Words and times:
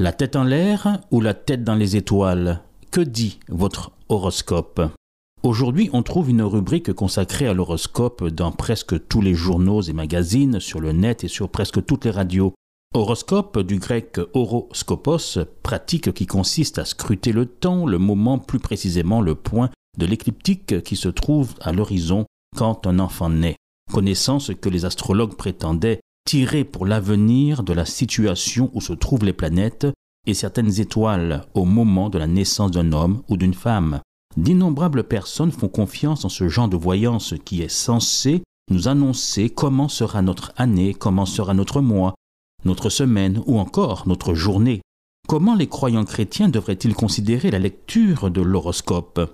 La 0.00 0.12
tête 0.12 0.36
en 0.36 0.44
l'air 0.44 1.00
ou 1.10 1.20
la 1.20 1.34
tête 1.34 1.64
dans 1.64 1.74
les 1.74 1.96
étoiles? 1.96 2.62
Que 2.92 3.00
dit 3.00 3.40
votre 3.48 3.90
horoscope? 4.08 4.80
Aujourd'hui, 5.42 5.90
on 5.92 6.04
trouve 6.04 6.30
une 6.30 6.42
rubrique 6.42 6.92
consacrée 6.92 7.48
à 7.48 7.52
l'horoscope 7.52 8.28
dans 8.28 8.52
presque 8.52 9.08
tous 9.08 9.20
les 9.20 9.34
journaux 9.34 9.82
et 9.82 9.92
magazines, 9.92 10.60
sur 10.60 10.78
le 10.78 10.92
net 10.92 11.24
et 11.24 11.28
sur 11.28 11.48
presque 11.48 11.84
toutes 11.84 12.04
les 12.04 12.12
radios. 12.12 12.54
Horoscope 12.94 13.58
du 13.58 13.80
grec 13.80 14.20
horoscopos, 14.34 15.40
pratique 15.64 16.14
qui 16.14 16.26
consiste 16.26 16.78
à 16.78 16.84
scruter 16.84 17.32
le 17.32 17.46
temps, 17.46 17.84
le 17.84 17.98
moment, 17.98 18.38
plus 18.38 18.60
précisément 18.60 19.20
le 19.20 19.34
point 19.34 19.68
de 19.98 20.06
l'écliptique 20.06 20.80
qui 20.84 20.94
se 20.94 21.08
trouve 21.08 21.54
à 21.60 21.72
l'horizon 21.72 22.24
quand 22.56 22.86
un 22.86 23.00
enfant 23.00 23.30
naît. 23.30 23.56
Connaissance 23.92 24.52
que 24.60 24.68
les 24.68 24.84
astrologues 24.84 25.34
prétendaient 25.34 25.98
tirer 26.28 26.64
pour 26.64 26.84
l'avenir 26.84 27.62
de 27.62 27.72
la 27.72 27.86
situation 27.86 28.70
où 28.74 28.82
se 28.82 28.92
trouvent 28.92 29.24
les 29.24 29.32
planètes 29.32 29.86
et 30.26 30.34
certaines 30.34 30.78
étoiles 30.78 31.46
au 31.54 31.64
moment 31.64 32.10
de 32.10 32.18
la 32.18 32.26
naissance 32.26 32.70
d'un 32.70 32.92
homme 32.92 33.22
ou 33.30 33.38
d'une 33.38 33.54
femme. 33.54 34.02
D'innombrables 34.36 35.04
personnes 35.04 35.52
font 35.52 35.68
confiance 35.68 36.26
en 36.26 36.28
ce 36.28 36.50
genre 36.50 36.68
de 36.68 36.76
voyance 36.76 37.32
qui 37.46 37.62
est 37.62 37.70
censé 37.70 38.42
nous 38.70 38.88
annoncer 38.88 39.48
comment 39.48 39.88
sera 39.88 40.20
notre 40.20 40.52
année, 40.58 40.92
comment 40.92 41.24
sera 41.24 41.54
notre 41.54 41.80
mois, 41.80 42.14
notre 42.66 42.90
semaine 42.90 43.42
ou 43.46 43.58
encore 43.58 44.06
notre 44.06 44.34
journée. 44.34 44.82
Comment 45.28 45.54
les 45.54 45.66
croyants 45.66 46.04
chrétiens 46.04 46.50
devraient-ils 46.50 46.94
considérer 46.94 47.50
la 47.50 47.58
lecture 47.58 48.30
de 48.30 48.42
l'horoscope? 48.42 49.32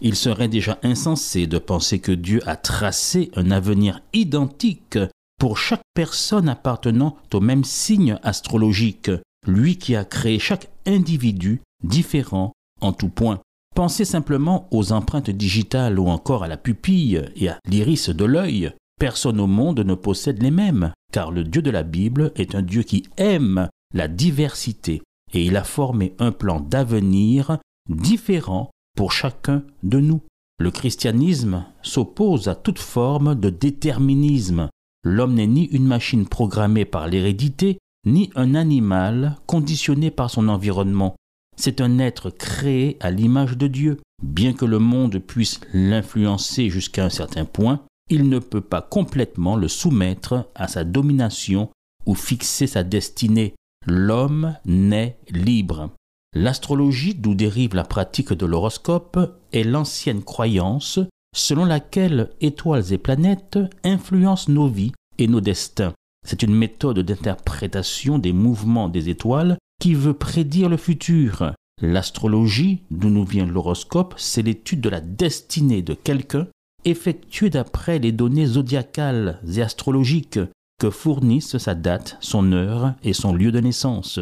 Il 0.00 0.16
serait 0.16 0.48
déjà 0.48 0.78
insensé 0.82 1.46
de 1.46 1.58
penser 1.58 1.98
que 1.98 2.12
Dieu 2.12 2.40
a 2.46 2.56
tracé 2.56 3.30
un 3.36 3.50
avenir 3.50 4.00
identique 4.14 4.96
pour 5.42 5.58
chaque 5.58 5.82
personne 5.92 6.48
appartenant 6.48 7.16
au 7.34 7.40
même 7.40 7.64
signe 7.64 8.16
astrologique, 8.22 9.10
lui 9.44 9.76
qui 9.76 9.96
a 9.96 10.04
créé 10.04 10.38
chaque 10.38 10.70
individu 10.86 11.62
différent 11.82 12.52
en 12.80 12.92
tout 12.92 13.08
point. 13.08 13.40
Pensez 13.74 14.04
simplement 14.04 14.68
aux 14.70 14.92
empreintes 14.92 15.30
digitales 15.30 15.98
ou 15.98 16.06
encore 16.06 16.44
à 16.44 16.46
la 16.46 16.56
pupille 16.56 17.28
et 17.34 17.48
à 17.48 17.58
l'iris 17.66 18.08
de 18.08 18.24
l'œil. 18.24 18.70
Personne 19.00 19.40
au 19.40 19.48
monde 19.48 19.80
ne 19.80 19.96
possède 19.96 20.40
les 20.40 20.52
mêmes, 20.52 20.92
car 21.12 21.32
le 21.32 21.42
Dieu 21.42 21.60
de 21.60 21.72
la 21.72 21.82
Bible 21.82 22.30
est 22.36 22.54
un 22.54 22.62
Dieu 22.62 22.84
qui 22.84 23.02
aime 23.16 23.68
la 23.94 24.06
diversité 24.06 25.02
et 25.32 25.44
il 25.44 25.56
a 25.56 25.64
formé 25.64 26.14
un 26.20 26.30
plan 26.30 26.60
d'avenir 26.60 27.58
différent 27.88 28.70
pour 28.96 29.10
chacun 29.10 29.64
de 29.82 29.98
nous. 29.98 30.20
Le 30.60 30.70
christianisme 30.70 31.64
s'oppose 31.82 32.46
à 32.46 32.54
toute 32.54 32.78
forme 32.78 33.34
de 33.34 33.50
déterminisme 33.50 34.68
L'homme 35.04 35.34
n'est 35.34 35.46
ni 35.46 35.64
une 35.64 35.86
machine 35.86 36.26
programmée 36.26 36.84
par 36.84 37.08
l'hérédité, 37.08 37.78
ni 38.06 38.30
un 38.34 38.54
animal 38.54 39.36
conditionné 39.46 40.10
par 40.10 40.30
son 40.30 40.48
environnement. 40.48 41.16
C'est 41.56 41.80
un 41.80 41.98
être 41.98 42.30
créé 42.30 42.96
à 43.00 43.10
l'image 43.10 43.56
de 43.56 43.66
Dieu. 43.66 44.00
Bien 44.22 44.52
que 44.52 44.64
le 44.64 44.78
monde 44.78 45.18
puisse 45.18 45.60
l'influencer 45.72 46.70
jusqu'à 46.70 47.04
un 47.04 47.10
certain 47.10 47.44
point, 47.44 47.80
il 48.10 48.28
ne 48.28 48.38
peut 48.38 48.60
pas 48.60 48.82
complètement 48.82 49.56
le 49.56 49.68
soumettre 49.68 50.48
à 50.54 50.68
sa 50.68 50.84
domination 50.84 51.68
ou 52.06 52.14
fixer 52.14 52.66
sa 52.66 52.84
destinée. 52.84 53.54
L'homme 53.86 54.56
naît 54.64 55.18
libre. 55.30 55.90
L'astrologie, 56.34 57.14
d'où 57.14 57.34
dérive 57.34 57.74
la 57.74 57.84
pratique 57.84 58.32
de 58.32 58.46
l'horoscope, 58.46 59.18
est 59.52 59.64
l'ancienne 59.64 60.22
croyance 60.22 61.00
selon 61.34 61.64
laquelle 61.64 62.30
étoiles 62.40 62.92
et 62.92 62.98
planètes 62.98 63.58
influencent 63.84 64.50
nos 64.50 64.68
vies 64.68 64.92
et 65.18 65.28
nos 65.28 65.40
destins. 65.40 65.94
C'est 66.26 66.42
une 66.42 66.54
méthode 66.54 67.00
d'interprétation 67.00 68.18
des 68.18 68.32
mouvements 68.32 68.88
des 68.88 69.08
étoiles 69.08 69.58
qui 69.80 69.94
veut 69.94 70.14
prédire 70.14 70.68
le 70.68 70.76
futur. 70.76 71.52
L'astrologie, 71.80 72.82
d'où 72.90 73.10
nous 73.10 73.24
vient 73.24 73.46
l'horoscope, 73.46 74.14
c'est 74.16 74.42
l'étude 74.42 74.80
de 74.80 74.88
la 74.88 75.00
destinée 75.00 75.82
de 75.82 75.94
quelqu'un 75.94 76.46
effectuée 76.84 77.50
d'après 77.50 77.98
les 77.98 78.12
données 78.12 78.46
zodiacales 78.46 79.40
et 79.56 79.62
astrologiques 79.62 80.40
que 80.78 80.90
fournissent 80.90 81.58
sa 81.58 81.74
date, 81.74 82.16
son 82.20 82.52
heure 82.52 82.94
et 83.02 83.12
son 83.12 83.34
lieu 83.34 83.52
de 83.52 83.60
naissance. 83.60 84.20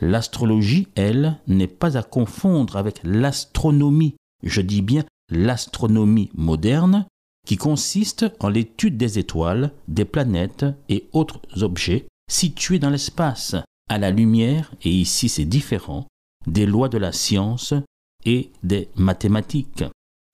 L'astrologie, 0.00 0.88
elle, 0.94 1.38
n'est 1.46 1.66
pas 1.66 1.96
à 1.96 2.02
confondre 2.02 2.76
avec 2.76 3.00
l'astronomie. 3.04 4.16
Je 4.42 4.60
dis 4.60 4.82
bien 4.82 5.04
l'astronomie 5.30 6.30
moderne, 6.34 7.06
qui 7.46 7.56
consiste 7.56 8.26
en 8.40 8.48
l'étude 8.48 8.96
des 8.96 9.18
étoiles, 9.18 9.72
des 9.88 10.04
planètes 10.04 10.66
et 10.88 11.08
autres 11.12 11.40
objets 11.62 12.06
situés 12.30 12.78
dans 12.78 12.90
l'espace, 12.90 13.56
à 13.88 13.98
la 13.98 14.10
lumière, 14.10 14.72
et 14.82 14.90
ici 14.90 15.28
c'est 15.28 15.44
différent, 15.44 16.06
des 16.46 16.66
lois 16.66 16.88
de 16.88 16.98
la 16.98 17.12
science 17.12 17.74
et 18.24 18.50
des 18.62 18.88
mathématiques. 18.96 19.84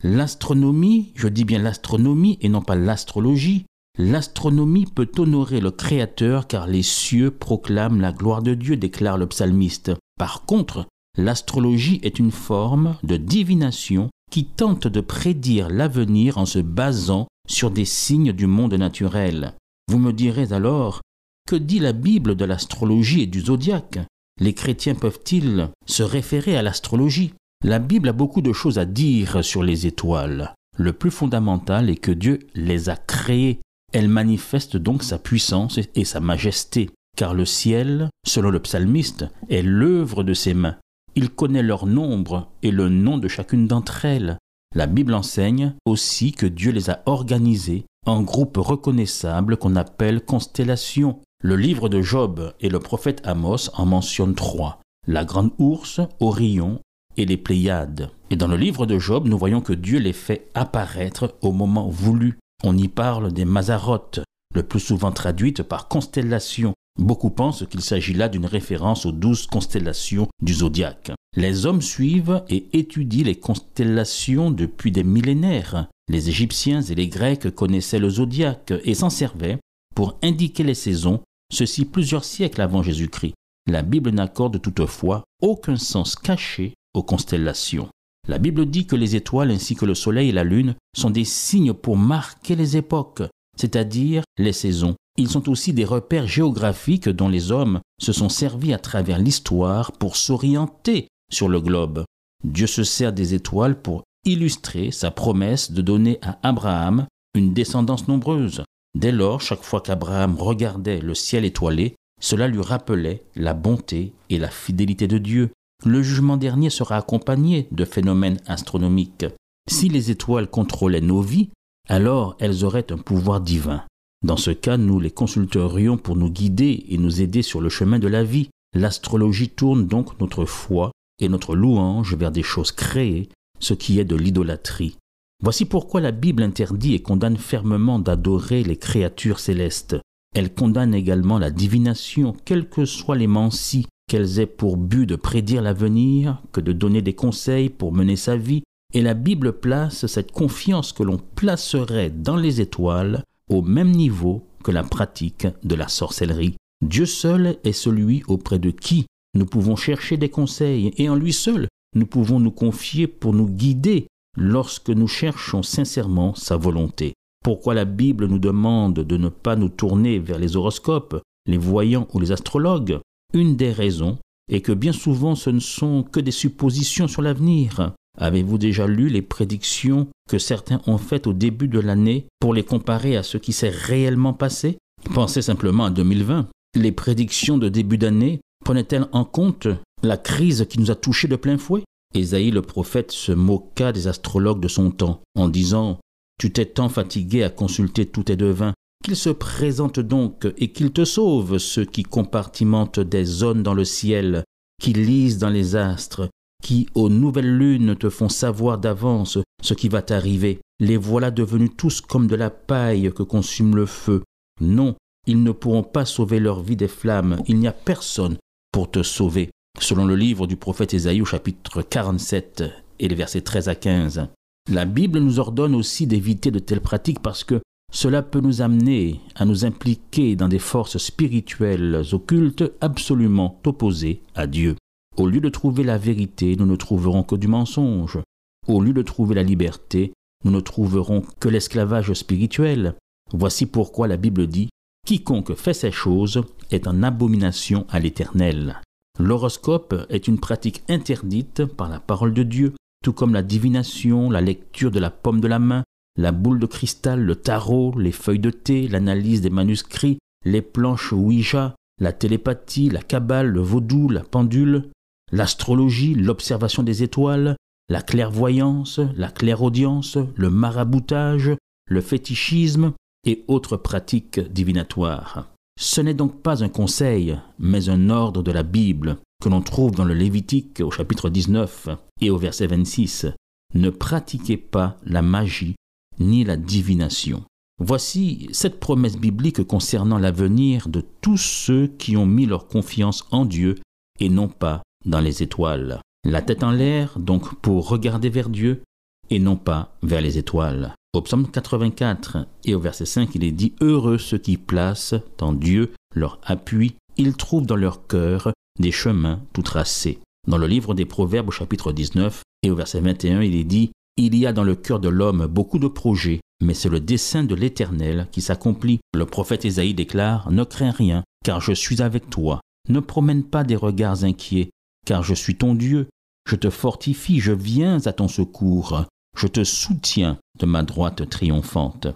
L'astronomie, 0.05 1.13
je 1.17 1.29
dis 1.29 1.45
bien 1.45 1.59
l'astronomie 1.59 2.39
et 2.41 2.49
non 2.49 2.63
pas 2.63 2.77
l'astrologie, 2.77 3.65
l'astronomie 3.99 4.87
peut 4.87 5.11
honorer 5.19 5.61
le 5.61 5.73
Créateur 5.73 6.47
car 6.47 6.69
les 6.69 6.85
cieux 6.85 7.33
proclament 7.33 8.01
la 8.01 8.13
gloire 8.13 8.43
de 8.43 8.55
Dieu, 8.55 8.77
déclare 8.77 9.19
le 9.19 9.27
psalmiste. 9.27 9.91
Par 10.19 10.45
contre, 10.45 10.87
l'astrologie 11.17 11.99
est 12.05 12.21
une 12.21 12.31
forme 12.31 12.97
de 13.03 13.17
divination 13.17 14.09
qui 14.31 14.45
tente 14.45 14.87
de 14.87 15.01
prédire 15.01 15.69
l'avenir 15.69 16.39
en 16.39 16.47
se 16.47 16.59
basant 16.59 17.29
sur 17.49 17.71
des 17.71 17.85
signes 17.85 18.33
du 18.33 18.47
monde 18.47 18.75
naturel. 18.75 19.55
Vous 19.91 19.99
me 19.99 20.13
direz 20.13 20.53
alors, 20.53 21.01
que 21.49 21.57
dit 21.57 21.79
la 21.79 21.93
Bible 21.93 22.35
de 22.35 22.45
l'astrologie 22.45 23.23
et 23.23 23.27
du 23.27 23.41
zodiaque? 23.41 24.01
Les 24.41 24.53
chrétiens 24.53 24.95
peuvent-ils 24.95 25.71
se 25.87 26.03
référer 26.03 26.57
à 26.57 26.63
l'astrologie? 26.63 27.33
La 27.65 27.79
Bible 27.79 28.11
a 28.11 28.13
beaucoup 28.13 28.43
de 28.43 28.53
choses 28.53 28.79
à 28.79 28.85
dire 28.85 29.43
sur 29.45 29.63
les 29.63 29.87
étoiles. 29.87 30.55
Le 30.77 30.93
plus 30.93 31.11
fondamental 31.11 31.91
est 31.91 31.97
que 31.97 32.13
Dieu 32.13 32.41
les 32.55 32.89
a 32.89 32.97
créées. 32.97 33.61
Elle 33.93 34.09
manifeste 34.09 34.77
donc 34.77 35.03
sa 35.03 35.19
puissance 35.19 35.81
et 35.95 36.05
sa 36.05 36.21
majesté, 36.21 36.91
car 37.17 37.35
le 37.35 37.47
ciel, 37.47 38.11
selon 38.27 38.51
le 38.51 38.61
psalmiste, 38.61 39.27
est 39.49 39.63
l'œuvre 39.63 40.23
de 40.23 40.35
ses 40.35 40.55
mains. 40.55 40.77
Il 41.21 41.31
connaît 41.31 41.65
leur 41.65 41.87
nombre 41.87 42.47
et 42.63 42.71
le 42.71 42.89
nom 42.89 43.19
de 43.19 43.27
chacune 43.27 43.67
d'entre 43.67 44.05
elles. 44.05 44.39
La 44.77 44.87
Bible 44.87 45.15
enseigne 45.15 45.75
aussi 45.85 46.31
que 46.31 46.47
Dieu 46.47 46.71
les 46.71 46.91
a 46.91 47.03
organisées 47.07 47.87
en 48.07 48.23
groupes 48.23 48.57
reconnaissables 48.57 49.57
qu'on 49.57 49.75
appelle 49.75 50.21
constellations. 50.21 51.19
Le 51.43 51.57
livre 51.57 51.89
de 51.89 52.03
Job 52.03 52.55
et 52.61 52.69
le 52.69 52.79
prophète 52.79 53.21
Amos 53.25 53.69
en 53.75 53.85
mentionnent 53.85 54.37
trois. 54.37 54.79
La 55.09 55.25
grande 55.25 55.51
ours, 55.59 56.01
Orion 56.21 56.79
et 57.17 57.27
les 57.27 57.37
Pléiades. 57.37 58.13
Et 58.31 58.37
dans 58.37 58.47
le 58.47 58.57
livre 58.57 58.87
de 58.87 59.01
Job, 59.01 59.27
nous 59.27 59.39
voyons 59.39 59.61
que 59.61 59.73
Dieu 59.73 59.99
les 59.99 60.13
fait 60.13 60.49
apparaître 60.55 61.35
au 61.43 61.51
moment 61.51 61.89
voulu. 61.89 62.39
On 62.63 62.79
y 62.79 62.87
parle 62.87 63.33
des 63.33 63.45
Mazarotes, 63.45 64.21
le 64.55 64.63
plus 64.63 64.79
souvent 64.79 65.11
traduites 65.11 65.65
par 65.65 65.89
constellation, 65.89 66.75
Beaucoup 66.99 67.31
pensent 67.31 67.65
qu'il 67.71 67.81
s'agit 67.81 68.13
là 68.13 68.29
d'une 68.29 68.47
référence 68.47 69.07
aux 69.07 69.13
douze 69.13 69.47
constellations 69.47 70.27
du 70.43 70.53
zodiaque. 70.53 71.13
Les 71.37 71.65
hommes 71.65 71.83
suivent 71.83 72.43
et 72.49 72.67
étudient 72.73 73.25
les 73.25 73.37
constellations 73.37 74.51
depuis 74.51 74.91
des 74.91 75.05
millénaires. 75.05 75.87
Les 76.09 76.29
Égyptiens 76.29 76.83
et 76.83 76.95
les 76.97 77.09
Grecs 77.09 77.51
connaissaient 77.51 78.01
le 78.01 78.11
zodiaque 78.11 78.73
et 78.83 78.95
s'en 78.95 79.11
servaient 79.11 79.59
pour 79.95 80.19
indiquer 80.23 80.65
les 80.65 80.75
saisons, 80.75 81.21
ceci 81.53 81.85
plusieurs 81.85 82.25
siècles 82.25 82.61
avant 82.61 82.83
Jésus-Christ. 82.83 83.35
La 83.71 83.83
Bible 83.83 84.11
n'accorde 84.11 84.61
toutefois 84.61 85.23
aucun 85.41 85.77
sens 85.77 86.17
caché 86.17 86.75
aux 86.95 87.03
constellations. 87.05 87.89
La 88.27 88.39
Bible 88.39 88.67
dit 88.67 88.87
que 88.87 88.97
les 88.97 89.15
étoiles 89.15 89.51
ainsi 89.51 89.77
que 89.77 89.87
le 89.87 89.95
Soleil 89.95 90.31
et 90.31 90.33
la 90.33 90.45
Lune 90.45 90.75
sont 90.97 91.11
des 91.11 91.25
signes 91.25 91.75
pour 91.75 91.97
marquer 91.97 92.57
les 92.57 92.77
époques, 92.77 93.23
c'est-à-dire 93.57 94.23
les 94.39 94.53
saisons 94.53 94.97
ils 95.19 95.29
sont 95.29 95.49
aussi 95.49 95.73
des 95.73 95.85
repères 95.85 96.29
géographiques 96.29 97.09
dont 97.09 97.29
les 97.29 97.51
hommes 97.51 97.81
se 98.01 98.13
sont 98.13 98.29
servis 98.29 98.73
à 98.73 98.79
travers 98.79 99.19
l'histoire 99.19 99.91
pour 99.93 100.17
s'orienter 100.17 101.09
sur 101.31 101.49
le 101.49 101.61
globe. 101.61 102.05
Dieu 102.45 102.69
se 102.69 102.85
sert 102.85 103.13
des 103.13 103.35
étoiles 103.35 103.83
pour 103.83 104.05
illustrer 104.25 104.93
sa 104.93 105.11
promesse 105.11 105.73
de 105.73 105.83
donner 105.83 106.19
à 106.23 106.39
Abraham 106.45 107.07
une 107.35 107.53
descendance 107.53 108.07
nombreuse. 108.07 108.63
Dès 108.97 109.11
lors, 109.11 109.41
chaque 109.41 109.65
fois 109.65 109.81
qu'Abraham 109.81 110.37
regardait 110.39 111.01
le 111.01 111.15
ciel 111.15 111.45
étoilé, 111.45 111.95
Cela 112.21 112.49
lui 112.49 112.63
rappelait 112.63 113.23
la 113.37 113.55
bonté 113.55 114.13
et 114.29 114.39
la 114.39 114.51
fidélité 114.51 115.07
de 115.07 115.19
Dieu. 115.19 115.51
Le 115.85 116.03
jugement 116.03 116.37
dernier 116.37 116.69
sera 116.69 116.97
accompagné 116.97 117.69
de 117.71 117.85
phénomènes 117.85 118.41
astronomiques. 118.47 119.27
Si 119.71 119.89
les 119.89 120.11
étoiles 120.11 120.49
contrôlaient 120.49 121.01
nos 121.01 121.21
vies, 121.21 121.51
alors 121.89 122.37
elles 122.41 122.65
auraient 122.65 122.91
un 122.91 122.99
pouvoir 122.99 123.41
divin. 123.41 123.85
Dans 124.25 124.37
ce 124.37 124.51
cas, 124.51 124.77
nous 124.77 124.99
les 124.99 125.13
consulterions 125.13 125.97
pour 125.97 126.17
nous 126.17 126.31
guider 126.31 126.87
et 126.89 126.99
nous 126.99 127.21
aider 127.21 127.43
sur 127.43 127.61
le 127.61 127.69
chemin 127.69 127.99
de 127.99 128.09
la 128.09 128.25
vie. 128.25 128.49
L'astrologie 128.75 129.49
tourne 129.49 129.87
donc 129.87 130.21
notre 130.21 130.45
foi 130.45 130.91
et 131.21 131.29
notre 131.29 131.55
louange 131.55 132.15
vers 132.15 132.33
des 132.33 132.43
choses 132.43 132.73
créées, 132.73 133.29
ce 133.61 133.75
qui 133.75 134.01
est 134.01 134.05
de 134.05 134.17
l'idolâtrie. 134.17 134.97
Voici 135.43 135.65
pourquoi 135.65 136.01
la 136.01 136.11
Bible 136.11 136.43
interdit 136.43 136.95
et 136.95 137.03
condamne 137.03 137.37
fermement 137.37 138.01
d'adorer 138.01 138.65
les 138.65 138.77
créatures 138.77 139.39
célestes. 139.39 139.97
Elle 140.35 140.53
condamne 140.53 140.95
également 140.95 141.39
la 141.39 141.51
divination, 141.51 142.35
quelles 142.45 142.69
que 142.69 142.85
soient 142.85 143.17
les 143.17 143.29
mancies, 143.29 143.87
qu'elles 144.09 144.41
aient 144.41 144.47
pour 144.47 144.77
but 144.77 145.07
de 145.07 145.17
prédire 145.17 145.63
l'avenir, 145.63 146.43
que 146.51 146.61
de 146.61 146.73
donner 146.73 147.03
des 147.03 147.15
conseils 147.15 147.69
pour 147.69 147.93
mener 147.93 148.17
sa 148.17 148.37
vie, 148.37 148.63
et 148.95 149.01
la 149.01 149.15
Bible 149.15 149.53
place 149.53 150.07
cette 150.07 150.33
confiance 150.33 150.93
que 150.93 151.05
l'on 151.05 151.19
placerait 151.19 152.11
dans 152.11 152.37
les 152.37 152.61
étoiles 152.61 153.23
au 153.49 153.63
même 153.63 153.91
niveau 153.91 154.47
que 154.63 154.71
la 154.71 154.83
pratique 154.83 155.47
de 155.63 155.75
la 155.75 155.89
sorcellerie. 155.89 156.57
Dieu 156.85 157.07
seul 157.07 157.59
est 157.65 157.73
celui 157.73 158.23
auprès 158.29 158.59
de 158.59 158.71
qui 158.71 159.07
nous 159.35 159.47
pouvons 159.47 159.77
chercher 159.77 160.17
des 160.17 160.31
conseils, 160.31 160.93
et 160.97 161.09
en 161.09 161.15
lui 161.15 161.33
seul 161.33 161.69
nous 161.95 162.07
pouvons 162.07 162.41
nous 162.41 162.51
confier 162.51 163.07
pour 163.07 163.33
nous 163.33 163.49
guider 163.49 164.07
lorsque 164.37 164.91
nous 164.91 165.09
cherchons 165.09 165.63
sincèrement 165.63 166.35
sa 166.35 166.57
volonté. 166.57 167.15
Pourquoi 167.45 167.75
la 167.75 167.85
Bible 167.85 168.27
nous 168.27 168.39
demande 168.39 168.95
de 168.95 169.17
ne 169.17 169.29
pas 169.29 169.57
nous 169.57 169.69
tourner 169.69 170.19
vers 170.19 170.39
les 170.39 170.57
horoscopes, 170.57 171.21
les 171.47 171.57
voyants 171.57 172.09
ou 172.13 172.21
les 172.21 172.33
astrologues? 172.33 173.01
Une 173.33 173.57
des 173.57 173.73
raisons 173.73 174.19
est 174.51 174.61
que 174.61 174.73
bien 174.73 174.93
souvent 174.93 175.35
ce 175.35 175.51
ne 175.51 175.61
sont 175.61 176.03
que 176.03 176.21
des 176.21 176.31
suppositions 176.31 177.09
sur 177.09 177.23
l'avenir. 177.23 177.93
Avez-vous 178.19 178.59
déjà 178.59 178.87
lu 178.87 179.09
les 179.09 179.23
prédictions 179.23 180.09
que 180.29 180.39
certains 180.39 180.81
ont 180.87 180.99
faites 180.99 181.27
au 181.27 181.33
début 181.33 181.69
de 181.69 181.79
l'année 181.79 182.27
pour 182.41 182.53
les 182.53 182.65
comparer 182.65 183.17
à 183.17 183.23
ce 183.23 183.39
qui 183.39 183.53
s'est 183.53 183.69
réellement 183.69 184.35
passé? 184.35 184.79
Pensez 185.15 185.41
simplement 185.41 185.85
à 185.85 185.91
2020. 185.91 186.49
Les 186.75 186.93
prédictions 186.93 187.59
de 187.59 187.69
début 187.69 187.97
d'année 187.97 188.41
prenaient-elles 188.65 189.09
en 189.13 189.25
compte 189.25 189.69
la 190.03 190.17
crise 190.17 190.67
qui 190.69 190.81
nous 190.81 190.91
a 190.91 190.97
touchés 190.97 191.29
de 191.29 191.37
plein 191.37 191.59
fouet? 191.59 191.85
Ésaïe 192.15 192.51
le 192.51 192.63
prophète 192.63 193.13
se 193.13 193.33
moqua 193.33 193.93
des 193.93 194.09
astrologues 194.09 194.61
de 194.61 194.69
son 194.69 194.91
temps 194.91 195.21
en 195.37 195.49
disant 195.49 195.99
Tu 196.41 196.53
t'es 196.53 196.67
tant 196.67 196.89
fatigué 196.89 197.45
à 197.45 197.51
consulter 197.51 198.07
tous 198.07 198.25
tes 198.25 198.37
devins 198.37 198.75
qu'ils 199.05 199.17
se 199.17 199.31
présentent 199.31 200.01
donc 200.01 200.49
et 200.57 200.73
qu'ils 200.73 200.91
te 200.91 201.05
sauvent, 201.05 201.59
ceux 201.59 201.85
qui 201.85 202.03
compartimentent 202.03 203.01
des 203.01 203.25
zones 203.25 203.63
dans 203.63 203.75
le 203.75 203.85
ciel, 203.85 204.43
qui 204.83 204.93
lisent 204.93 205.39
dans 205.39 205.51
les 205.51 205.77
astres, 205.77 206.29
qui 206.63 206.89
aux 206.95 207.09
nouvelles 207.09 207.57
lunes 207.57 207.97
te 207.97 208.11
font 208.11 208.29
savoir 208.29 208.79
d'avance 208.79 209.39
ce 209.63 209.75
qui 209.75 209.89
va 209.89 210.03
t'arriver. 210.03 210.61
Les 210.81 210.97
voilà 210.97 211.31
devenus 211.31 211.71
tous 211.77 212.01
comme 212.01 212.27
de 212.27 212.37
la 212.37 212.51
paille 212.51 213.13
que 213.15 213.23
consume 213.23 213.77
le 213.77 213.87
feu. 213.87 214.23
Non, 214.61 214.95
ils 215.27 215.43
ne 215.43 215.53
pourront 215.53 215.83
pas 215.83 216.05
sauver 216.05 216.41
leur 216.41 216.63
vie 216.63 216.77
des 216.77 216.89
flammes, 216.89 217.43
il 217.47 217.59
n'y 217.59 217.69
a 217.69 217.73
personne 217.73 218.37
pour 218.73 218.91
te 218.91 219.03
sauver 219.03 219.51
selon 219.81 220.07
le 220.07 220.17
livre 220.17 220.47
du 220.47 220.57
prophète 220.57 220.95
Ésaïe 220.95 221.23
au 221.23 221.25
chapitre 221.25 221.83
47 221.83 222.65
et 222.99 223.09
les 223.09 223.15
versets 223.15 223.41
13 223.41 223.69
à 223.69 223.75
15. 223.75 224.27
La 224.71 224.85
Bible 224.85 225.21
nous 225.21 225.39
ordonne 225.39 225.75
aussi 225.75 226.07
d'éviter 226.07 226.51
de 226.51 226.59
telles 226.59 226.81
pratiques 226.81 227.23
parce 227.23 227.45
que 227.45 227.61
cela 227.93 228.23
peut 228.23 228.41
nous 228.41 228.61
amener 228.61 229.21
à 229.35 229.45
nous 229.45 229.65
impliquer 229.65 230.37
dans 230.37 230.49
des 230.49 230.59
forces 230.59 230.99
spirituelles 230.99 232.03
occultes 232.13 232.65
absolument 232.81 233.61
opposées 233.65 234.21
à 234.35 234.47
Dieu. 234.47 234.77
Au 235.19 235.27
lieu 235.27 235.41
de 235.41 235.49
trouver 235.49 235.83
la 235.83 235.99
vérité, 235.99 236.55
nous 236.55 236.65
ne 236.65 236.77
trouverons 236.77 237.25
que 237.25 237.35
du 237.35 237.49
mensonge. 237.49 238.21
Au 238.69 238.81
lieu 238.81 238.93
de 238.93 239.03
trouver 239.03 239.35
la 239.35 239.43
liberté, 239.43 240.13
nous 240.45 240.53
ne 240.53 240.61
trouverons 240.61 241.25
que 241.41 241.49
l'esclavage 241.49 242.13
spirituel. 242.13 242.95
Voici 243.33 243.67
pourquoi 243.67 244.07
la 244.07 244.17
Bible 244.17 244.47
dit 244.47 244.69
Quiconque 245.05 245.57
fait 245.57 245.75
ces 245.75 245.91
choses 245.91 246.45
est 246.71 246.87
en 246.87 247.03
abomination 247.03 247.85
à 247.91 247.99
l'Éternel. 247.99 248.81
L'horoscope 249.19 250.07
est 250.09 250.29
une 250.29 250.39
pratique 250.39 250.85
interdite 250.89 251.65
par 251.65 251.89
la 251.89 251.99
parole 251.99 252.33
de 252.33 252.45
Dieu, 252.45 252.75
tout 253.03 253.13
comme 253.13 253.35
la 253.35 253.43
divination, 253.43 254.31
la 254.31 254.41
lecture 254.41 254.93
de 254.93 255.01
la 255.01 255.11
pomme 255.11 255.41
de 255.41 255.49
la 255.49 255.59
main, 255.59 255.83
la 256.15 256.31
boule 256.31 256.61
de 256.61 256.67
cristal, 256.67 257.25
le 257.25 257.35
tarot, 257.35 257.93
les 257.99 258.13
feuilles 258.13 258.39
de 258.39 258.51
thé, 258.51 258.87
l'analyse 258.87 259.41
des 259.41 259.51
manuscrits, 259.51 260.19
les 260.45 260.63
planches 260.63 261.11
Ouija, 261.11 261.75
la 262.01 262.13
télépathie, 262.13 262.89
la 262.89 263.03
cabale, 263.03 263.49
le 263.49 263.61
vaudou, 263.61 264.09
la 264.11 264.23
pendule, 264.23 264.91
l'astrologie, 265.33 266.15
l'observation 266.15 266.83
des 266.83 267.03
étoiles, 267.03 267.57
la 267.89 268.03
clairvoyance, 268.03 269.01
la 269.17 269.31
clairaudience, 269.31 270.19
le 270.37 270.51
maraboutage, 270.51 271.53
le 271.89 272.01
fétichisme 272.01 272.93
et 273.25 273.45
autres 273.49 273.77
pratiques 273.77 274.41
divinatoires. 274.41 275.49
Ce 275.81 276.01
n'est 276.01 276.15
donc 276.15 276.43
pas 276.43 276.65
un 276.65 276.69
conseil, 276.69 277.39
mais 277.59 277.89
un 277.89 278.11
ordre 278.11 278.43
de 278.43 278.53
la 278.53 278.63
Bible 278.63 279.19
que 279.43 279.49
l'on 279.49 279.63
trouve 279.63 279.93
dans 279.93 280.05
le 280.05 280.15
Lévitique 280.15 280.81
au 280.81 280.91
chapitre 280.91 281.31
19 281.31 281.89
et 282.21 282.31
au 282.31 282.37
verset 282.37 282.67
26. 282.67 283.27
Ne 283.75 283.91
pratiquez 283.91 284.57
pas 284.57 284.97
la 285.05 285.23
magie 285.23 285.77
ni 286.19 286.43
la 286.45 286.57
divination. 286.57 287.45
Voici 287.81 288.49
cette 288.51 288.81
promesse 288.81 289.17
biblique 289.17 289.63
concernant 289.63 290.19
l'avenir 290.19 290.89
de 290.89 291.05
tous 291.21 291.37
ceux 291.37 291.87
qui 291.87 292.17
ont 292.17 292.27
mis 292.27 292.47
leur 292.47 292.67
confiance 292.67 293.25
en 293.31 293.45
Dieu 293.45 293.77
et 294.19 294.29
non 294.29 294.49
pas 294.49 294.83
dans 295.09 295.21
les 295.21 295.43
étoiles. 295.43 296.01
La 296.25 296.43
tête 296.43 296.63
en 296.63 296.71
l'air, 296.71 297.19
donc 297.19 297.55
pour 297.61 297.89
regarder 297.89 298.29
vers 298.29 298.49
Dieu 298.49 298.83
et 299.31 299.39
non 299.39 299.57
pas 299.57 299.97
vers 300.03 300.21
les 300.21 300.39
étoiles. 300.39 300.95
Au 301.15 301.23
psaume 301.23 301.51
84 301.51 302.47
et 302.65 302.75
au 302.75 302.81
verset 302.81 303.07
5, 303.07 303.35
il 303.35 303.45
est 303.45 303.53
dit 303.53 303.75
Heureux 303.81 304.19
ceux 304.19 304.39
qui 304.39 304.57
placent 304.57 305.15
en 305.41 305.53
Dieu 305.53 305.93
leur 306.15 306.39
appui, 306.45 306.95
ils 307.17 307.35
trouvent 307.35 307.67
dans 307.67 307.77
leur 307.77 308.07
cœur 308.07 308.53
des 308.79 308.93
chemins 308.93 309.41
tout 309.53 309.63
tracés. 309.63 310.19
Dans 310.47 310.59
le 310.59 310.67
livre 310.67 310.95
des 310.95 311.05
Proverbes 311.05 311.51
chapitre 311.51 311.93
19 311.93 312.43
et 312.63 312.71
au 312.71 312.75
verset 312.75 313.01
21, 313.01 313.43
il 313.43 313.55
est 313.55 313.65
dit 313.65 313.91
Il 314.17 314.37
y 314.37 314.47
a 314.47 314.53
dans 314.53 314.65
le 314.65 314.75
cœur 314.75 315.01
de 315.01 315.09
l'homme 315.09 315.47
beaucoup 315.47 315.79
de 315.79 315.89
projets, 315.89 316.41
mais 316.63 316.75
c'est 316.75 316.89
le 316.89 317.01
dessein 317.01 317.45
de 317.45 317.55
l'Éternel 317.55 318.29
qui 318.31 318.41
s'accomplit. 318.41 319.01
Le 319.15 319.27
prophète 319.27 319.65
Ésaïe 319.65 319.95
déclare 319.95 320.51
Ne 320.51 320.65
crains 320.65 320.91
rien, 320.91 321.25
car 321.45 321.61
je 321.61 321.73
suis 321.73 322.03
avec 322.03 322.29
toi. 322.31 322.61
Ne 322.89 323.01
promène 323.01 323.45
pas 323.45 323.65
des 323.65 323.77
regards 323.77 324.25
inquiets, 324.25 324.71
car 325.09 325.23
je 325.23 325.33
suis 325.33 325.57
ton 325.57 325.75
Dieu. 325.75 326.11
Je 326.47 326.55
te 326.55 326.69
fortifie, 326.69 327.41
je 327.41 327.53
viens 327.53 328.07
à 328.07 328.13
ton 328.13 328.29
secours. 328.29 329.05
Je 329.39 329.47
te 329.47 329.65
soutiens 329.65 330.37
de 330.59 330.67
ma 330.67 330.83
droite 330.83 331.31
triomphante. 331.31 332.09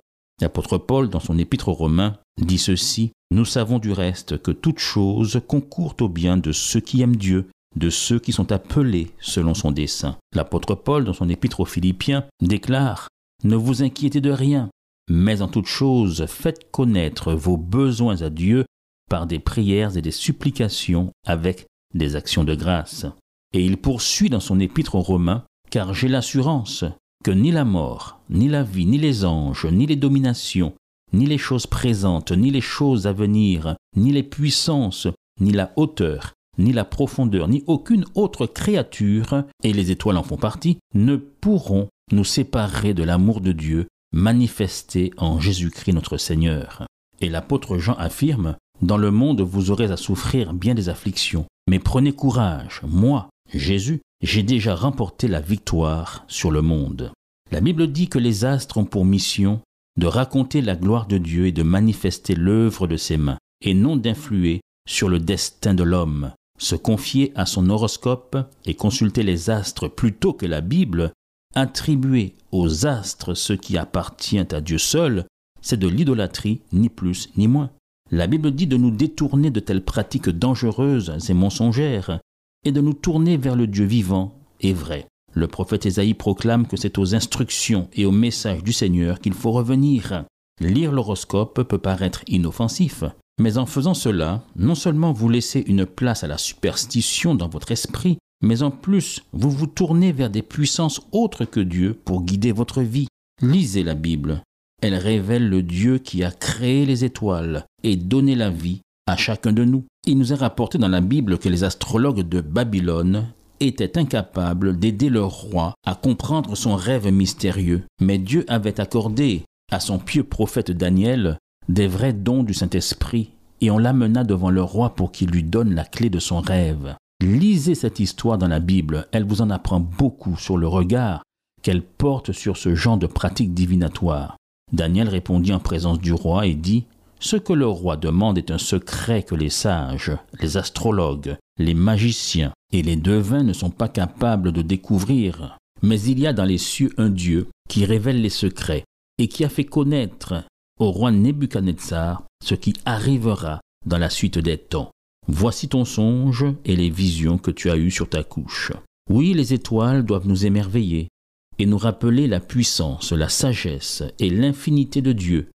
L'apôtre 0.42 0.76
Paul, 0.76 1.08
dans 1.08 1.18
son 1.18 1.38
épître 1.38 1.68
aux 1.68 1.72
Romains, 1.72 2.18
dit 2.38 2.58
ceci 2.58 3.12
Nous 3.30 3.46
savons 3.46 3.78
du 3.78 3.92
reste 3.92 4.42
que 4.42 4.50
toute 4.50 4.78
chose 4.78 5.40
concourt 5.48 5.94
au 6.02 6.10
bien 6.10 6.36
de 6.36 6.52
ceux 6.52 6.80
qui 6.80 7.00
aiment 7.00 7.16
Dieu, 7.16 7.48
de 7.76 7.88
ceux 7.88 8.18
qui 8.18 8.32
sont 8.32 8.52
appelés 8.52 9.10
selon 9.20 9.54
son 9.54 9.70
dessein. 9.70 10.18
L'apôtre 10.34 10.74
Paul, 10.74 11.04
dans 11.04 11.14
son 11.14 11.30
épître 11.30 11.60
aux 11.60 11.64
Philippiens, 11.64 12.26
déclare 12.42 13.08
Ne 13.42 13.56
vous 13.56 13.82
inquiétez 13.82 14.20
de 14.20 14.30
rien, 14.30 14.68
mais 15.08 15.40
en 15.40 15.48
toute 15.48 15.66
chose 15.66 16.26
faites 16.26 16.70
connaître 16.70 17.32
vos 17.32 17.56
besoins 17.56 18.20
à 18.20 18.28
Dieu 18.28 18.66
par 19.08 19.26
des 19.26 19.38
prières 19.38 19.96
et 19.96 20.02
des 20.02 20.10
supplications 20.10 21.10
avec 21.26 21.66
des 21.94 22.16
actions 22.16 22.44
de 22.44 22.54
grâce. 22.54 23.06
Et 23.52 23.64
il 23.64 23.76
poursuit 23.76 24.30
dans 24.30 24.40
son 24.40 24.60
épître 24.60 24.94
aux 24.94 25.02
Romains 25.02 25.44
Car 25.70 25.94
j'ai 25.94 26.08
l'assurance 26.08 26.84
que 27.24 27.30
ni 27.30 27.52
la 27.52 27.64
mort, 27.64 28.20
ni 28.30 28.48
la 28.48 28.62
vie, 28.62 28.86
ni 28.86 28.98
les 28.98 29.24
anges, 29.24 29.66
ni 29.66 29.86
les 29.86 29.96
dominations, 29.96 30.74
ni 31.12 31.26
les 31.26 31.38
choses 31.38 31.66
présentes, 31.66 32.32
ni 32.32 32.50
les 32.50 32.60
choses 32.60 33.06
à 33.06 33.12
venir, 33.12 33.76
ni 33.96 34.12
les 34.12 34.22
puissances, 34.22 35.06
ni 35.40 35.52
la 35.52 35.72
hauteur, 35.76 36.32
ni 36.58 36.72
la 36.72 36.84
profondeur, 36.84 37.48
ni 37.48 37.62
aucune 37.66 38.04
autre 38.14 38.46
créature, 38.46 39.44
et 39.62 39.72
les 39.72 39.90
étoiles 39.90 40.16
en 40.16 40.22
font 40.22 40.36
partie, 40.36 40.78
ne 40.94 41.16
pourront 41.16 41.88
nous 42.10 42.24
séparer 42.24 42.94
de 42.94 43.04
l'amour 43.04 43.40
de 43.40 43.52
Dieu 43.52 43.86
manifesté 44.12 45.12
en 45.16 45.40
Jésus-Christ 45.40 45.94
notre 45.94 46.18
Seigneur. 46.18 46.86
Et 47.20 47.30
l'apôtre 47.30 47.78
Jean 47.78 47.94
affirme, 47.94 48.56
Dans 48.82 48.98
le 48.98 49.10
monde 49.10 49.40
vous 49.40 49.70
aurez 49.70 49.90
à 49.90 49.96
souffrir 49.96 50.52
bien 50.52 50.74
des 50.74 50.88
afflictions, 50.88 51.46
mais 51.68 51.78
prenez 51.78 52.12
courage, 52.12 52.80
moi, 52.82 53.28
Jésus, 53.52 54.00
j'ai 54.22 54.42
déjà 54.42 54.74
remporté 54.74 55.28
la 55.28 55.40
victoire 55.40 56.24
sur 56.28 56.50
le 56.50 56.62
monde. 56.62 57.12
La 57.50 57.60
Bible 57.60 57.90
dit 57.90 58.08
que 58.08 58.18
les 58.18 58.44
astres 58.44 58.78
ont 58.78 58.84
pour 58.84 59.04
mission 59.04 59.60
de 59.98 60.06
raconter 60.06 60.62
la 60.62 60.74
gloire 60.74 61.06
de 61.06 61.18
Dieu 61.18 61.46
et 61.46 61.52
de 61.52 61.62
manifester 61.62 62.34
l'œuvre 62.34 62.86
de 62.86 62.96
ses 62.96 63.16
mains, 63.16 63.38
et 63.60 63.74
non 63.74 63.96
d'influer 63.96 64.60
sur 64.88 65.08
le 65.08 65.18
destin 65.18 65.74
de 65.74 65.82
l'homme. 65.82 66.32
Se 66.58 66.76
confier 66.76 67.32
à 67.34 67.44
son 67.44 67.68
horoscope 67.70 68.38
et 68.64 68.74
consulter 68.74 69.22
les 69.22 69.50
astres 69.50 69.88
plutôt 69.88 70.32
que 70.32 70.46
la 70.46 70.60
Bible, 70.60 71.12
attribuer 71.54 72.34
aux 72.52 72.86
astres 72.86 73.34
ce 73.34 73.52
qui 73.52 73.76
appartient 73.76 74.38
à 74.38 74.60
Dieu 74.60 74.78
seul, 74.78 75.26
c'est 75.60 75.78
de 75.78 75.88
l'idolâtrie, 75.88 76.60
ni 76.72 76.88
plus 76.88 77.28
ni 77.36 77.48
moins. 77.48 77.70
La 78.14 78.26
Bible 78.26 78.50
dit 78.50 78.66
de 78.66 78.76
nous 78.76 78.90
détourner 78.90 79.50
de 79.50 79.58
telles 79.58 79.82
pratiques 79.82 80.28
dangereuses 80.28 81.14
et 81.30 81.32
mensongères 81.32 82.20
et 82.62 82.70
de 82.70 82.82
nous 82.82 82.92
tourner 82.92 83.38
vers 83.38 83.56
le 83.56 83.66
Dieu 83.66 83.86
vivant 83.86 84.34
et 84.60 84.74
vrai. 84.74 85.06
Le 85.32 85.46
prophète 85.46 85.86
Ésaïe 85.86 86.12
proclame 86.12 86.66
que 86.66 86.76
c'est 86.76 86.98
aux 86.98 87.14
instructions 87.14 87.88
et 87.94 88.04
aux 88.04 88.12
messages 88.12 88.62
du 88.62 88.74
Seigneur 88.74 89.18
qu'il 89.18 89.32
faut 89.32 89.50
revenir. 89.50 90.26
Lire 90.60 90.92
l'horoscope 90.92 91.66
peut 91.66 91.78
paraître 91.78 92.22
inoffensif, 92.26 93.02
mais 93.40 93.56
en 93.56 93.64
faisant 93.64 93.94
cela, 93.94 94.44
non 94.56 94.74
seulement 94.74 95.14
vous 95.14 95.30
laissez 95.30 95.64
une 95.66 95.86
place 95.86 96.22
à 96.22 96.26
la 96.26 96.36
superstition 96.36 97.34
dans 97.34 97.48
votre 97.48 97.72
esprit, 97.72 98.18
mais 98.42 98.62
en 98.62 98.70
plus 98.70 99.22
vous 99.32 99.50
vous 99.50 99.66
tournez 99.66 100.12
vers 100.12 100.28
des 100.28 100.42
puissances 100.42 101.00
autres 101.12 101.46
que 101.46 101.60
Dieu 101.60 101.98
pour 102.04 102.24
guider 102.24 102.52
votre 102.52 102.82
vie. 102.82 103.08
Lisez 103.40 103.82
la 103.82 103.94
Bible. 103.94 104.42
Elle 104.82 104.96
révèle 104.96 105.48
le 105.48 105.62
Dieu 105.62 105.98
qui 105.98 106.24
a 106.24 106.32
créé 106.32 106.84
les 106.84 107.04
étoiles 107.04 107.64
et 107.84 107.94
donné 107.94 108.34
la 108.34 108.50
vie 108.50 108.80
à 109.06 109.16
chacun 109.16 109.52
de 109.52 109.64
nous. 109.64 109.84
Il 110.08 110.18
nous 110.18 110.32
est 110.32 110.36
rapporté 110.36 110.76
dans 110.76 110.88
la 110.88 111.00
Bible 111.00 111.38
que 111.38 111.48
les 111.48 111.62
astrologues 111.62 112.28
de 112.28 112.40
Babylone 112.40 113.28
étaient 113.60 113.96
incapables 113.96 114.76
d'aider 114.76 115.08
leur 115.08 115.30
roi 115.30 115.74
à 115.86 115.94
comprendre 115.94 116.56
son 116.56 116.74
rêve 116.74 117.06
mystérieux. 117.12 117.84
Mais 118.00 118.18
Dieu 118.18 118.44
avait 118.48 118.80
accordé 118.80 119.42
à 119.70 119.78
son 119.78 120.00
pieux 120.00 120.24
prophète 120.24 120.72
Daniel 120.72 121.38
des 121.68 121.86
vrais 121.86 122.12
dons 122.12 122.42
du 122.42 122.52
Saint-Esprit, 122.52 123.30
et 123.60 123.70
on 123.70 123.78
l'amena 123.78 124.24
devant 124.24 124.50
le 124.50 124.62
roi 124.62 124.96
pour 124.96 125.12
qu'il 125.12 125.30
lui 125.30 125.44
donne 125.44 125.76
la 125.76 125.84
clé 125.84 126.10
de 126.10 126.18
son 126.18 126.40
rêve. 126.40 126.96
Lisez 127.22 127.76
cette 127.76 128.00
histoire 128.00 128.36
dans 128.36 128.48
la 128.48 128.58
Bible, 128.58 129.06
elle 129.12 129.24
vous 129.24 129.42
en 129.42 129.50
apprend 129.50 129.78
beaucoup 129.78 130.36
sur 130.36 130.58
le 130.58 130.66
regard 130.66 131.22
qu'elle 131.62 131.82
porte 131.82 132.32
sur 132.32 132.56
ce 132.56 132.74
genre 132.74 132.98
de 132.98 133.06
pratique 133.06 133.54
divinatoire. 133.54 134.36
Daniel 134.72 135.08
répondit 135.08 135.52
en 135.52 135.60
présence 135.60 135.98
du 135.98 136.12
roi 136.12 136.46
et 136.46 136.54
dit 136.54 136.84
Ce 137.20 137.36
que 137.36 137.52
le 137.52 137.66
roi 137.66 137.96
demande 137.96 138.38
est 138.38 138.50
un 138.50 138.58
secret 138.58 139.22
que 139.22 139.34
les 139.34 139.50
sages, 139.50 140.12
les 140.40 140.56
astrologues, 140.56 141.36
les 141.58 141.74
magiciens 141.74 142.52
et 142.72 142.82
les 142.82 142.96
devins 142.96 143.42
ne 143.42 143.52
sont 143.52 143.70
pas 143.70 143.88
capables 143.88 144.52
de 144.52 144.62
découvrir. 144.62 145.58
Mais 145.82 146.00
il 146.00 146.18
y 146.18 146.26
a 146.26 146.32
dans 146.32 146.44
les 146.44 146.58
cieux 146.58 146.92
un 146.96 147.10
Dieu 147.10 147.48
qui 147.68 147.84
révèle 147.84 148.22
les 148.22 148.30
secrets 148.30 148.84
et 149.18 149.28
qui 149.28 149.44
a 149.44 149.48
fait 149.48 149.64
connaître 149.64 150.44
au 150.80 150.90
roi 150.90 151.12
Nebuchadnezzar 151.12 152.24
ce 152.42 152.54
qui 152.54 152.74
arrivera 152.84 153.60
dans 153.86 153.98
la 153.98 154.10
suite 154.10 154.38
des 154.38 154.58
temps. 154.58 154.90
Voici 155.28 155.68
ton 155.68 155.84
songe 155.84 156.46
et 156.64 156.76
les 156.76 156.90
visions 156.90 157.38
que 157.38 157.50
tu 157.50 157.70
as 157.70 157.76
eues 157.76 157.90
sur 157.90 158.08
ta 158.08 158.24
couche. 158.24 158.72
Oui, 159.10 159.34
les 159.34 159.52
étoiles 159.52 160.04
doivent 160.04 160.26
nous 160.26 160.46
émerveiller 160.46 161.08
et 161.58 161.66
nous 161.66 161.78
rappeler 161.78 162.26
la 162.26 162.40
puissance, 162.40 163.12
la 163.12 163.28
sagesse 163.28 164.02
et 164.18 164.30
l'infinité 164.30 165.02
de 165.02 165.12
Dieu. 165.12 165.50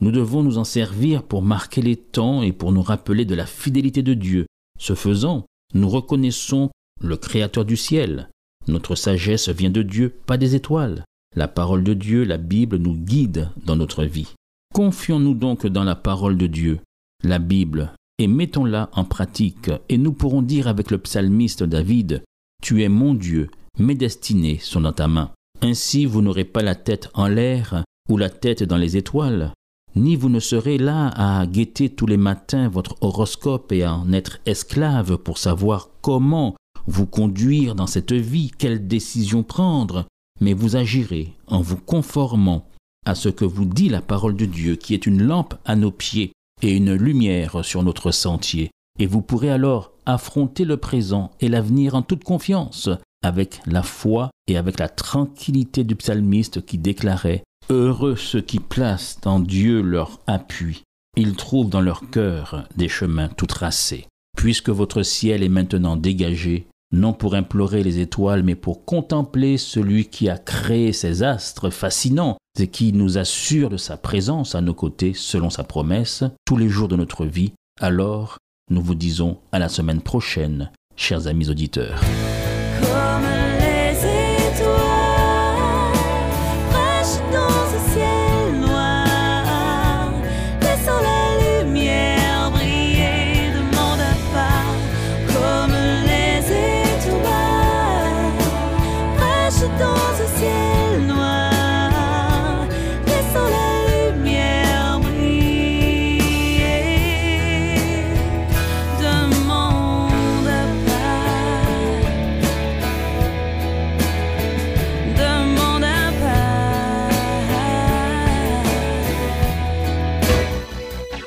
Nous 0.00 0.12
devons 0.12 0.42
nous 0.42 0.58
en 0.58 0.64
servir 0.64 1.22
pour 1.22 1.42
marquer 1.42 1.82
les 1.82 1.96
temps 1.96 2.42
et 2.42 2.52
pour 2.52 2.72
nous 2.72 2.82
rappeler 2.82 3.24
de 3.24 3.34
la 3.34 3.46
fidélité 3.46 4.02
de 4.02 4.14
Dieu. 4.14 4.46
Ce 4.78 4.94
faisant, 4.94 5.44
nous 5.74 5.88
reconnaissons 5.88 6.70
le 7.00 7.16
Créateur 7.16 7.64
du 7.64 7.76
ciel. 7.76 8.28
Notre 8.66 8.94
sagesse 8.94 9.48
vient 9.48 9.70
de 9.70 9.82
Dieu, 9.82 10.10
pas 10.26 10.36
des 10.36 10.54
étoiles. 10.54 11.04
La 11.36 11.48
parole 11.48 11.84
de 11.84 11.94
Dieu, 11.94 12.24
la 12.24 12.38
Bible, 12.38 12.76
nous 12.76 12.94
guide 12.94 13.50
dans 13.64 13.76
notre 13.76 14.04
vie. 14.04 14.34
Confions-nous 14.74 15.34
donc 15.34 15.66
dans 15.66 15.84
la 15.84 15.96
parole 15.96 16.36
de 16.36 16.46
Dieu, 16.46 16.80
la 17.22 17.38
Bible, 17.38 17.92
et 18.18 18.26
mettons-la 18.26 18.90
en 18.92 19.04
pratique, 19.04 19.70
et 19.88 19.98
nous 19.98 20.12
pourrons 20.12 20.42
dire 20.42 20.68
avec 20.68 20.90
le 20.90 20.98
psalmiste 20.98 21.62
David, 21.62 22.22
Tu 22.62 22.82
es 22.82 22.88
mon 22.88 23.14
Dieu, 23.14 23.50
mes 23.80 23.94
destinées 23.94 24.58
sont 24.58 24.82
dans 24.82 24.92
ta 24.92 25.08
main. 25.08 25.30
Ainsi 25.62 26.06
vous 26.06 26.22
n'aurez 26.22 26.44
pas 26.44 26.62
la 26.62 26.74
tête 26.74 27.08
en 27.14 27.26
l'air 27.26 27.82
ou 28.08 28.16
la 28.16 28.30
tête 28.30 28.62
dans 28.62 28.76
les 28.76 28.96
étoiles, 28.96 29.52
ni 29.96 30.16
vous 30.16 30.28
ne 30.28 30.40
serez 30.40 30.78
là 30.78 31.08
à 31.08 31.46
guetter 31.46 31.88
tous 31.88 32.06
les 32.06 32.16
matins 32.16 32.68
votre 32.68 32.96
horoscope 33.00 33.72
et 33.72 33.82
à 33.82 33.94
en 33.94 34.12
être 34.12 34.38
esclave 34.46 35.16
pour 35.18 35.38
savoir 35.38 35.88
comment 36.00 36.54
vous 36.86 37.06
conduire 37.06 37.74
dans 37.74 37.86
cette 37.86 38.12
vie, 38.12 38.50
quelle 38.56 38.86
décision 38.86 39.42
prendre, 39.42 40.06
mais 40.40 40.52
vous 40.52 40.76
agirez 40.76 41.34
en 41.46 41.60
vous 41.60 41.76
conformant 41.76 42.66
à 43.06 43.14
ce 43.14 43.28
que 43.28 43.44
vous 43.44 43.64
dit 43.64 43.88
la 43.88 44.02
parole 44.02 44.36
de 44.36 44.46
Dieu, 44.46 44.76
qui 44.76 44.94
est 44.94 45.06
une 45.06 45.22
lampe 45.22 45.54
à 45.64 45.76
nos 45.76 45.90
pieds 45.90 46.32
et 46.62 46.76
une 46.76 46.94
lumière 46.94 47.64
sur 47.64 47.82
notre 47.82 48.10
sentier. 48.10 48.70
Et 48.98 49.06
vous 49.06 49.22
pourrez 49.22 49.50
alors 49.50 49.92
affronter 50.06 50.64
le 50.64 50.76
présent 50.76 51.30
et 51.40 51.48
l'avenir 51.48 51.94
en 51.94 52.02
toute 52.02 52.24
confiance, 52.24 52.90
avec 53.22 53.60
la 53.66 53.82
foi 53.82 54.30
et 54.46 54.56
avec 54.56 54.78
la 54.78 54.88
tranquillité 54.88 55.84
du 55.84 55.96
psalmiste 55.96 56.64
qui 56.64 56.78
déclarait 56.78 57.42
Heureux 57.68 58.16
ceux 58.16 58.40
qui 58.40 58.58
placent 58.58 59.18
en 59.24 59.38
Dieu 59.38 59.80
leur 59.80 60.18
appui. 60.26 60.82
Ils 61.16 61.36
trouvent 61.36 61.70
dans 61.70 61.80
leur 61.80 62.10
cœur 62.10 62.66
des 62.76 62.88
chemins 62.88 63.28
tout 63.28 63.46
tracés. 63.46 64.06
Puisque 64.36 64.70
votre 64.70 65.02
ciel 65.02 65.42
est 65.42 65.48
maintenant 65.48 65.96
dégagé, 65.96 66.66
non 66.92 67.12
pour 67.12 67.34
implorer 67.34 67.84
les 67.84 68.00
étoiles, 68.00 68.42
mais 68.42 68.56
pour 68.56 68.84
contempler 68.84 69.56
celui 69.56 70.06
qui 70.06 70.28
a 70.28 70.38
créé 70.38 70.92
ces 70.92 71.22
astres 71.22 71.70
fascinants 71.70 72.38
et 72.58 72.68
qui 72.68 72.92
nous 72.92 73.18
assure 73.18 73.70
de 73.70 73.76
sa 73.76 73.96
présence 73.96 74.54
à 74.54 74.60
nos 74.60 74.74
côtés 74.74 75.12
selon 75.14 75.50
sa 75.50 75.62
promesse 75.62 76.24
tous 76.44 76.56
les 76.56 76.68
jours 76.68 76.88
de 76.88 76.96
notre 76.96 77.26
vie, 77.26 77.52
alors 77.80 78.38
nous 78.70 78.82
vous 78.82 78.94
disons 78.94 79.38
à 79.52 79.58
la 79.58 79.68
semaine 79.68 80.00
prochaine, 80.00 80.70
chers 80.96 81.26
amis 81.26 81.50
auditeurs. 81.50 82.00